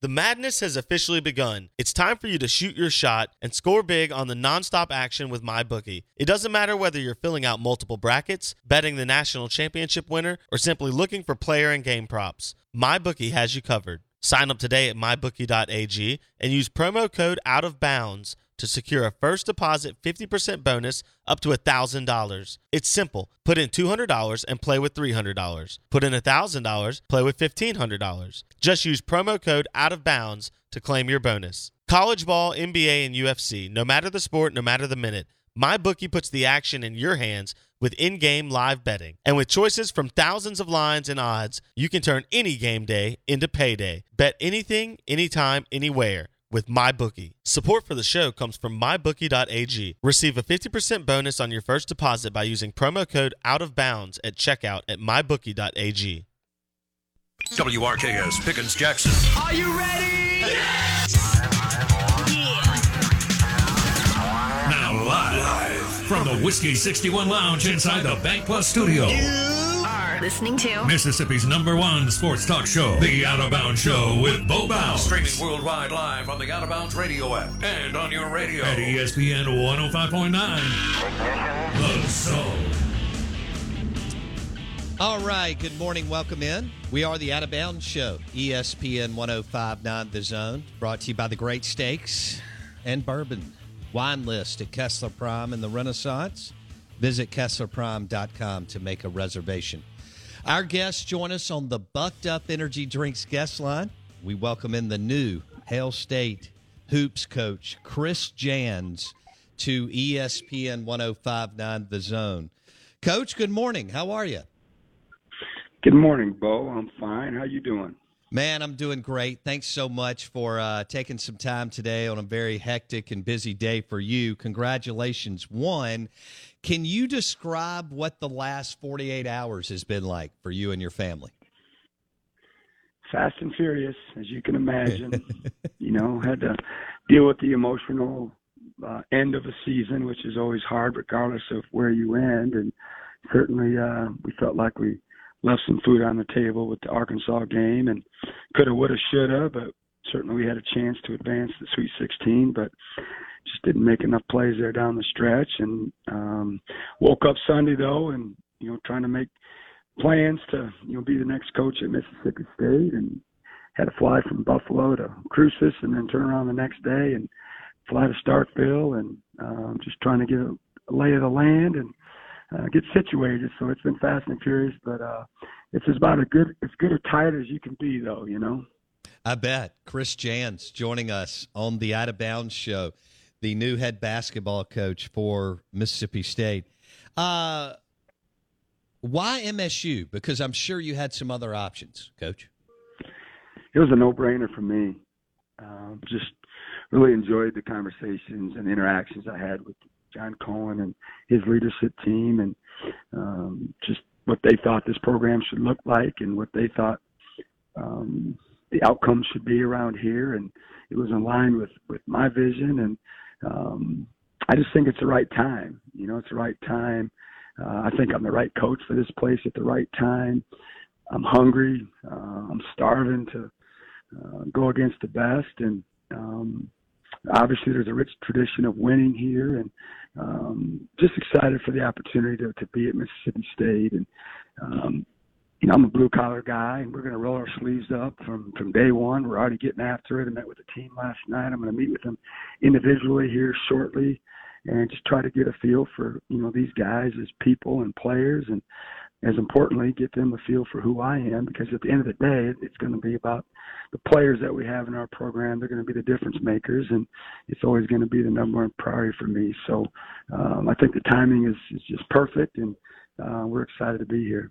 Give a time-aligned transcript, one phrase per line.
[0.00, 1.70] The madness has officially begun.
[1.76, 5.28] It's time for you to shoot your shot and score big on the nonstop action
[5.28, 6.04] with MyBookie.
[6.16, 10.58] It doesn't matter whether you're filling out multiple brackets, betting the national championship winner, or
[10.58, 12.54] simply looking for player and game props.
[12.76, 14.02] MyBookie has you covered.
[14.22, 19.12] Sign up today at mybookie.ag and use promo code out of bounds to secure a
[19.12, 22.58] first deposit 50% bonus up to $1,000.
[22.70, 23.30] It's simple.
[23.44, 25.78] Put in $200 and play with $300.
[25.90, 28.42] Put in $1,000, play with $1,500.
[28.60, 31.70] Just use promo code out of bounds to claim your bonus.
[31.88, 36.06] College ball, NBA, and UFC, no matter the sport, no matter the minute, my bookie
[36.06, 39.16] puts the action in your hands with in-game live betting.
[39.24, 43.18] And with choices from thousands of lines and odds, you can turn any game day
[43.26, 44.04] into payday.
[44.16, 47.34] Bet anything, anytime, anywhere with MyBookie.
[47.44, 49.96] Support for the show comes from MyBookie.ag.
[50.02, 54.18] Receive a 50% bonus on your first deposit by using promo code Out of Bounds
[54.24, 56.24] at checkout at MyBookie.ag.
[57.50, 59.12] WRKS Pickens Jackson.
[59.42, 60.44] Are you ready?
[64.68, 69.08] Now live, from the Whiskey 61 Lounge inside the Bank Plus studio.
[70.18, 74.46] Are listening to Mississippi's number one sports talk show, The Out of Bounds Show with
[74.48, 75.02] Bo Bounds.
[75.02, 78.64] Streaming worldwide live on the Out of Bounds radio app and on your radio.
[78.64, 81.78] At ESPN 105.9.
[81.78, 82.64] The Zone.
[84.98, 85.56] All right.
[85.58, 86.08] Good morning.
[86.08, 86.70] Welcome in.
[86.90, 91.28] We are the Out of Bounds Show, ESPN 1059 The Zone, brought to you by
[91.28, 92.40] the Great Steaks
[92.84, 93.52] and Bourbon
[93.92, 96.52] Wine List at Kessler Prime and the Renaissance.
[96.98, 99.84] Visit KesslerPrime.com to make a reservation.
[100.44, 103.90] Our guests join us on the Bucked Up Energy Drinks guest line.
[104.22, 106.50] We welcome in the new Hail State
[106.90, 109.12] hoops coach, Chris Jans,
[109.58, 112.50] to ESPN 1059 The Zone.
[113.02, 113.88] Coach, good morning.
[113.88, 114.42] How are you?
[115.82, 116.68] Good morning, Bo.
[116.68, 117.34] I'm fine.
[117.34, 117.94] How you doing?
[118.30, 119.40] Man, I'm doing great.
[119.42, 123.54] Thanks so much for uh, taking some time today on a very hectic and busy
[123.54, 124.36] day for you.
[124.36, 125.50] Congratulations.
[125.50, 126.10] One,
[126.62, 130.90] can you describe what the last 48 hours has been like for you and your
[130.90, 131.30] family?
[133.10, 135.24] Fast and furious, as you can imagine.
[135.78, 136.54] you know, had to
[137.08, 138.30] deal with the emotional
[138.86, 142.52] uh, end of a season, which is always hard, regardless of where you end.
[142.52, 142.74] And
[143.32, 144.98] certainly, uh, we felt like we
[145.42, 148.02] left some food on the table with the Arkansas game, and
[148.56, 149.70] coulda, woulda, shoulda, but
[150.12, 152.70] certainly we had a chance to advance the Sweet 16, but
[153.46, 155.50] just didn't make enough plays there down the stretch.
[155.58, 156.60] And um,
[157.00, 159.28] woke up Sunday though, and you know, trying to make
[160.00, 163.20] plans to you know be the next coach at Mississippi State, and
[163.74, 167.28] had to fly from Buffalo to Cruces, and then turn around the next day and
[167.88, 171.92] fly to Starkville, and um, just trying to get a lay of the land and
[172.56, 173.50] uh, get situated.
[173.58, 175.24] So it's been fast and furious, but uh,
[175.72, 178.24] it's about as good as good or tight as you can be, though.
[178.26, 178.64] You know.
[179.24, 179.74] I bet.
[179.84, 182.92] Chris Jans joining us on the Out of Bounds show,
[183.40, 186.64] the new head basketball coach for Mississippi State.
[187.16, 187.74] Uh,
[189.00, 190.10] why MSU?
[190.10, 192.48] Because I'm sure you had some other options, Coach.
[193.74, 194.96] It was a no-brainer for me.
[195.58, 196.32] Um, just
[196.90, 199.76] really enjoyed the conversations and interactions I had with
[200.12, 200.94] John Cohen and
[201.28, 202.56] his leadership team, and
[203.12, 207.00] um, just what they thought this program should look like, and what they thought
[207.76, 208.38] um,
[208.70, 210.50] the outcome should be around here, and
[210.90, 212.98] it was in line with with my vision, and
[213.50, 214.06] um,
[214.48, 215.80] I just think it's the right time.
[215.94, 217.10] You know, it's the right time.
[217.60, 220.44] Uh, I think I'm the right coach for this place at the right time.
[221.10, 221.86] I'm hungry.
[222.10, 222.14] Uh,
[222.50, 223.50] I'm starving to
[224.16, 225.82] uh, go against the best, and
[226.12, 226.70] um,
[227.32, 229.70] obviously there's a rich tradition of winning here, and
[230.18, 233.92] um, just excited for the opportunity to, to be at Mississippi State.
[233.92, 234.06] And
[234.62, 235.06] um,
[235.60, 238.14] you know, I'm a blue collar guy, and we're going to roll our sleeves up
[238.24, 239.26] from from day one.
[239.28, 240.26] We're already getting after it.
[240.26, 241.48] I met with the team last night.
[241.48, 242.18] I'm going to meet with them
[242.62, 244.20] individually here shortly,
[244.66, 247.94] and just try to get a feel for you know these guys as people and
[247.96, 248.62] players, and
[249.24, 251.44] as importantly, get them a feel for who I am.
[251.44, 253.44] Because at the end of the day, it's going to be about
[253.92, 255.58] the players that we have in our program.
[255.58, 257.06] They're going to be the difference makers, and
[257.48, 259.54] it's always going to be the number one priority for me.
[259.66, 259.86] So
[260.32, 262.76] um, I think the timing is is just perfect, and
[263.22, 264.50] uh, we're excited to be here.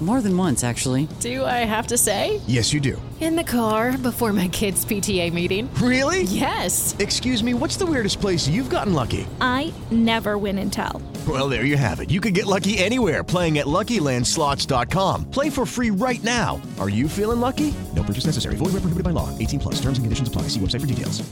[0.00, 1.08] More than once, actually.
[1.20, 2.42] Do I have to say?
[2.46, 3.00] Yes, you do.
[3.18, 5.72] In the car before my kids' PTA meeting.
[5.76, 6.24] Really?
[6.24, 6.94] Yes.
[6.98, 9.26] Excuse me, what's the weirdest place you've gotten lucky?
[9.40, 11.00] I never win and tell.
[11.26, 12.10] Well, there you have it.
[12.10, 15.30] You can get lucky anywhere playing at LuckyLandSlots.com.
[15.30, 16.60] Play for free right now.
[16.78, 17.72] Are you feeling lucky?
[17.94, 18.56] No purchase necessary.
[18.56, 19.36] Void where prohibited by law.
[19.38, 19.76] 18 plus.
[19.76, 20.42] Terms and conditions apply.
[20.42, 21.26] See website for details.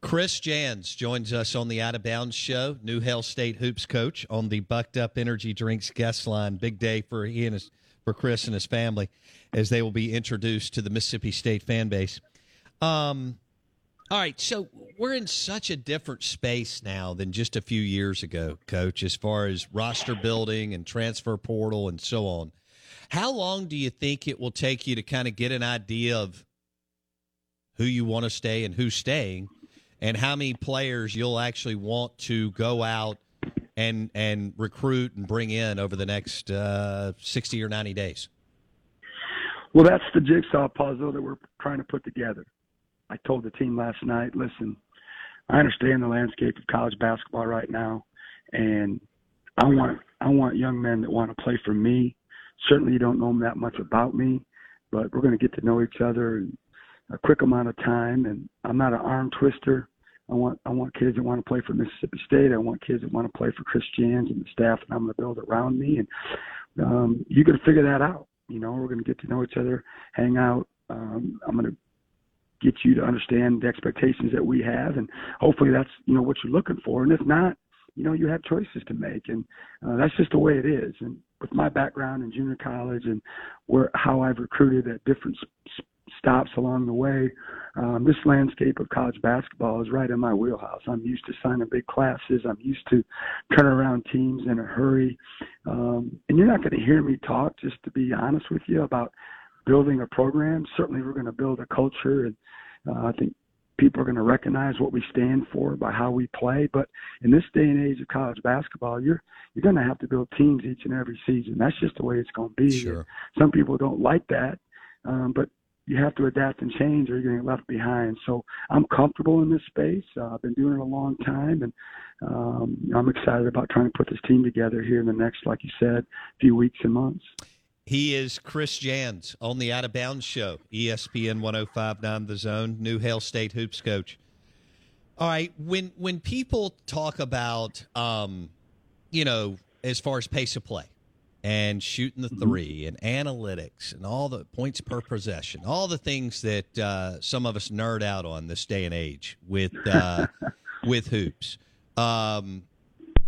[0.00, 2.76] Chris Jans joins us on the Out of Bounds show.
[2.82, 6.56] New Hail State hoops coach on the Bucked Up Energy Drinks guest line.
[6.56, 7.70] Big day for he and his
[8.08, 9.10] for Chris and his family
[9.52, 12.22] as they will be introduced to the Mississippi State fan base.
[12.80, 13.36] Um,
[14.10, 14.68] all right, so
[14.98, 19.14] we're in such a different space now than just a few years ago, Coach, as
[19.14, 22.50] far as roster building and transfer portal and so on.
[23.10, 26.16] How long do you think it will take you to kind of get an idea
[26.16, 26.46] of
[27.76, 29.50] who you want to stay and who's staying,
[30.00, 33.18] and how many players you'll actually want to go out
[33.78, 38.28] and and recruit and bring in over the next uh, sixty or ninety days?
[39.72, 42.44] Well, that's the jigsaw puzzle that we're trying to put together.
[43.08, 44.76] I told the team last night, listen,
[45.48, 48.04] I understand the landscape of college basketball right now,
[48.52, 49.00] and
[49.56, 52.16] I want I want young men that want to play for me.
[52.68, 54.40] Certainly, you don't know that much about me,
[54.90, 56.58] but we're going to get to know each other in
[57.12, 58.26] a quick amount of time.
[58.26, 59.88] And I'm not an arm twister.
[60.30, 62.52] I want I want kids that want to play for Mississippi State.
[62.52, 65.04] I want kids that want to play for Chris Jans and the staff that I'm
[65.04, 65.98] going to build around me.
[65.98, 68.26] And um, you got to figure that out.
[68.48, 70.66] You know, we're going to get to know each other, hang out.
[70.90, 71.76] Um, I'm going to
[72.60, 75.08] get you to understand the expectations that we have, and
[75.40, 77.02] hopefully that's you know what you're looking for.
[77.02, 77.56] And if not,
[77.94, 79.44] you know you have choices to make, and
[79.86, 80.94] uh, that's just the way it is.
[81.00, 83.22] And with my background in junior college and
[83.66, 85.36] where how I've recruited at different
[86.18, 87.30] stops along the way,
[87.76, 90.82] um, this landscape of college basketball is right in my wheelhouse.
[90.86, 92.42] I'm used to signing big classes.
[92.48, 93.04] I'm used to
[93.56, 95.18] turning around teams in a hurry.
[95.66, 98.82] Um, and you're not going to hear me talk, just to be honest with you,
[98.82, 99.12] about
[99.66, 100.66] building a program.
[100.76, 102.36] Certainly, we're going to build a culture, and
[102.88, 103.34] uh, I think
[103.78, 106.68] people are going to recognize what we stand for by how we play.
[106.72, 106.88] But
[107.22, 109.22] in this day and age of college basketball, you're
[109.54, 111.56] you're going to have to build teams each and every season.
[111.58, 112.70] That's just the way it's going to be.
[112.70, 113.06] Sure.
[113.38, 114.58] Some people don't like that,
[115.04, 115.48] um, but
[115.88, 118.18] you have to adapt and change, or you're going to get left behind.
[118.26, 120.04] So I'm comfortable in this space.
[120.16, 121.72] Uh, I've been doing it a long time, and
[122.22, 125.64] um, I'm excited about trying to put this team together here in the next, like
[125.64, 126.04] you said,
[126.40, 127.24] few weeks and months.
[127.86, 132.98] He is Chris Jans on the Out of Bounds Show, ESPN 1059 The Zone, New
[132.98, 134.18] Hail State Hoops coach.
[135.16, 138.50] All right, when when people talk about, um,
[139.10, 140.84] you know, as far as pace of play
[141.44, 146.42] and shooting the 3 and analytics and all the points per possession, all the things
[146.42, 150.26] that uh, some of us nerd out on this day and age with uh,
[150.84, 151.58] with hoops.
[151.96, 152.64] Um,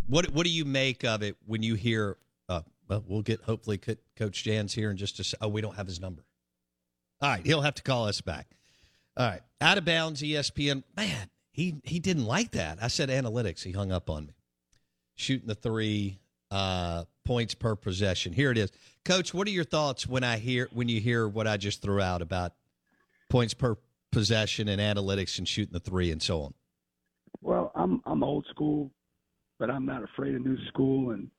[0.07, 2.17] what what do you make of it when you hear?
[2.49, 3.79] Uh, well, we'll get hopefully
[4.17, 5.37] Coach Jans here in just a.
[5.40, 6.25] Oh, we don't have his number.
[7.21, 8.49] All right, he'll have to call us back.
[9.17, 10.83] All right, out of bounds, ESPN.
[10.97, 12.79] Man, he he didn't like that.
[12.83, 13.62] I said analytics.
[13.62, 14.35] He hung up on me.
[15.14, 16.19] Shooting the three,
[16.50, 18.33] uh, points per possession.
[18.33, 18.73] Here it is,
[19.05, 19.33] Coach.
[19.33, 22.23] What are your thoughts when I hear when you hear what I just threw out
[22.23, 22.55] about
[23.29, 23.77] points per
[24.11, 26.55] possession and analytics and shooting the three and so on?
[27.41, 28.91] Well, I'm I'm old school
[29.61, 31.11] but I'm not afraid of new school.
[31.11, 31.31] And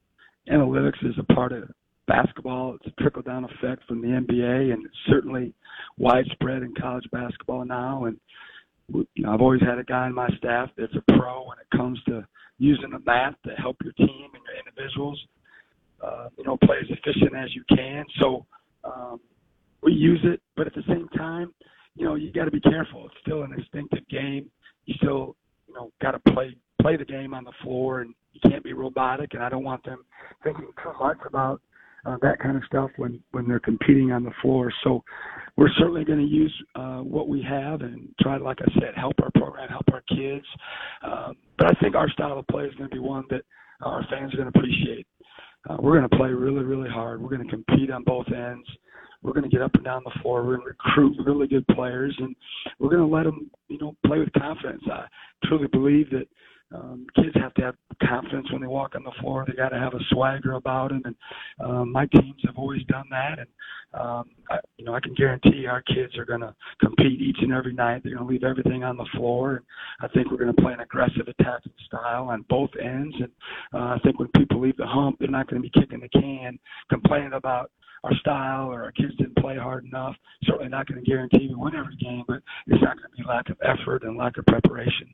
[0.50, 1.70] analytics is a part of
[2.08, 2.76] basketball.
[2.76, 5.54] It's a trickle down effect from the NBA, and it's certainly
[5.98, 8.06] widespread in college basketball now.
[8.06, 8.18] And
[8.94, 11.76] you know, I've always had a guy on my staff that's a pro when it
[11.76, 12.26] comes to
[12.60, 15.20] using the math to help your team and your individuals,
[16.04, 18.06] uh, you know, play as efficient as you can.
[18.20, 18.46] So
[18.84, 19.20] um,
[19.84, 21.54] we use it, but at the same time,
[21.96, 23.06] you know, you got to be careful.
[23.06, 24.50] It's still an instinctive game.
[24.86, 25.36] You still,
[25.68, 28.74] you know, got to play play the game on the floor, and you can't be
[28.74, 29.34] robotic.
[29.34, 30.04] And I don't want them
[30.44, 31.62] thinking too much about
[32.06, 34.72] uh, that kind of stuff when when they're competing on the floor.
[34.84, 35.04] So
[35.58, 38.96] we're certainly going to use uh, what we have and try to, like I said,
[38.96, 40.46] help our program, help our kids.
[41.04, 43.44] Um, but I think our style of play is going to be one that
[43.82, 45.06] our fans are going to appreciate.
[45.70, 47.22] Uh, we're going to play really, really hard.
[47.22, 48.68] We're going to compete on both ends.
[49.22, 50.44] We're going to get up and down the floor.
[50.44, 52.36] We're going to recruit really good players, and
[52.80, 54.82] we're going to let them, you know, play with confidence.
[54.92, 55.06] I
[55.46, 56.26] truly believe that
[56.74, 57.76] um, kids have to have
[58.08, 59.46] confidence when they walk on the floor.
[59.48, 61.16] They got to have a swagger about them, and
[61.64, 63.40] um, my teams have always done that.
[63.40, 63.48] And
[63.94, 67.52] um, I, you know, I can guarantee our kids are going to compete each and
[67.52, 68.02] every night.
[68.04, 69.66] They're going to leave everything on the floor, and
[70.02, 73.16] I think we're going to play an aggressive attacking style on both ends.
[73.20, 73.32] And
[73.74, 76.10] uh, I think when people leave the hump, they're not going to be kicking the
[76.10, 76.58] can,
[76.90, 77.72] complaining about
[78.04, 80.16] our style or our kids didn't play hard enough.
[80.46, 83.28] Certainly not going to guarantee we win every game, but it's not going to be
[83.28, 85.14] lack of effort and lack of preparation.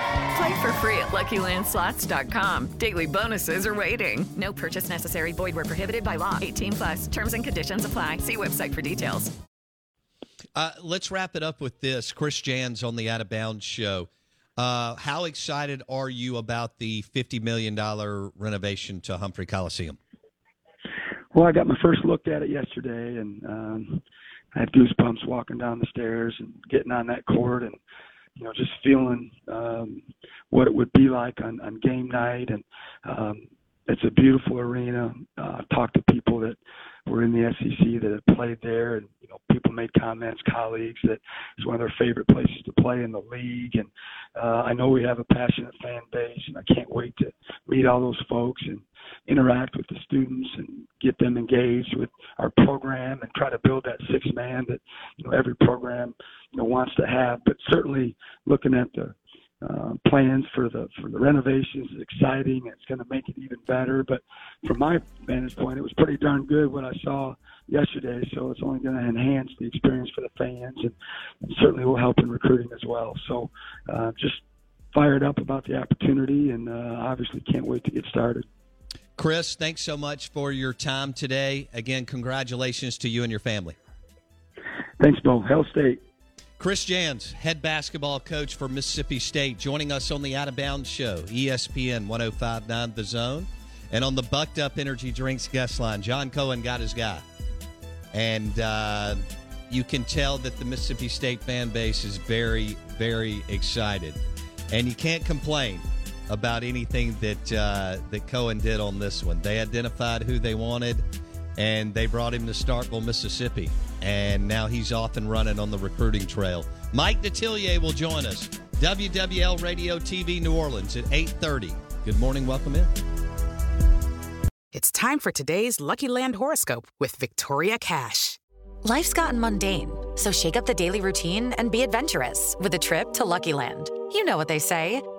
[0.41, 2.65] Play for free at LuckyLandSlots.com.
[2.79, 4.25] Daily bonuses are waiting.
[4.37, 5.33] No purchase necessary.
[5.33, 6.39] Void were prohibited by law.
[6.41, 7.07] 18 plus.
[7.07, 8.17] Terms and conditions apply.
[8.17, 9.31] See website for details.
[10.55, 12.11] Uh, let's wrap it up with this.
[12.11, 14.09] Chris Jans on the Out of Bounds show.
[14.57, 17.75] Uh, how excited are you about the $50 million
[18.35, 19.99] renovation to Humphrey Coliseum?
[21.35, 24.01] Well, I got my first look at it yesterday, and um,
[24.55, 27.75] I had goosebumps walking down the stairs and getting on that court and
[28.35, 30.01] you know, just feeling um,
[30.49, 32.49] what it would be like on, on game night.
[32.49, 32.63] And
[33.07, 33.47] um,
[33.87, 35.13] it's a beautiful arena.
[35.37, 36.55] Uh, I've talked to people that
[37.07, 40.99] were in the SEC that have played there, and you know, people made comments, colleagues,
[41.03, 41.19] that
[41.57, 43.75] it's one of their favorite places to play in the league.
[43.75, 43.87] And
[44.41, 47.31] uh, I know we have a passionate fan base, and I can't wait to
[47.67, 48.79] meet all those folks and
[49.27, 50.67] interact with the students and
[51.01, 54.79] get them engaged with our program and try to build that six man that
[55.17, 56.13] you know every program
[56.51, 57.39] you know wants to have.
[57.45, 58.15] But certainly
[58.45, 59.13] looking at the
[59.67, 62.63] uh, plans for the for the renovations is exciting.
[62.65, 64.03] It's going to make it even better.
[64.03, 64.21] But
[64.65, 67.35] from my vantage point, it was pretty darn good what I saw
[67.67, 68.27] yesterday.
[68.33, 70.91] So it's only going to enhance the experience for the fans, and,
[71.41, 73.13] and certainly will help in recruiting as well.
[73.27, 73.49] So
[73.91, 74.35] uh, just
[74.93, 78.45] fired up about the opportunity, and uh, obviously can't wait to get started.
[79.15, 81.69] Chris, thanks so much for your time today.
[81.73, 83.75] Again, congratulations to you and your family.
[85.01, 85.41] Thanks, Bo.
[85.41, 86.01] Hail State.
[86.61, 90.87] Chris Jans, head basketball coach for Mississippi State, joining us on the Out of Bounds
[90.87, 93.47] Show, ESPN 1059 The Zone,
[93.91, 96.03] and on the Bucked Up Energy Drinks guest line.
[96.03, 97.19] John Cohen got his guy.
[98.13, 99.15] And uh,
[99.71, 104.13] you can tell that the Mississippi State fan base is very, very excited.
[104.71, 105.79] And you can't complain
[106.29, 109.41] about anything that uh, that Cohen did on this one.
[109.41, 110.97] They identified who they wanted,
[111.57, 113.67] and they brought him to Starkville, Mississippi,
[114.01, 116.65] and now he's off and running on the recruiting trail.
[116.93, 118.47] Mike Detillier will join us.
[118.79, 121.73] WWL Radio TV New Orleans at 8:30.
[122.05, 122.87] Good morning, welcome in.
[124.73, 128.39] It's time for today's Lucky Land horoscope with Victoria Cash.
[128.83, 133.13] Life's gotten mundane, so shake up the daily routine and be adventurous with a trip
[133.13, 133.89] to Lucky Land.
[134.11, 135.01] You know what they say.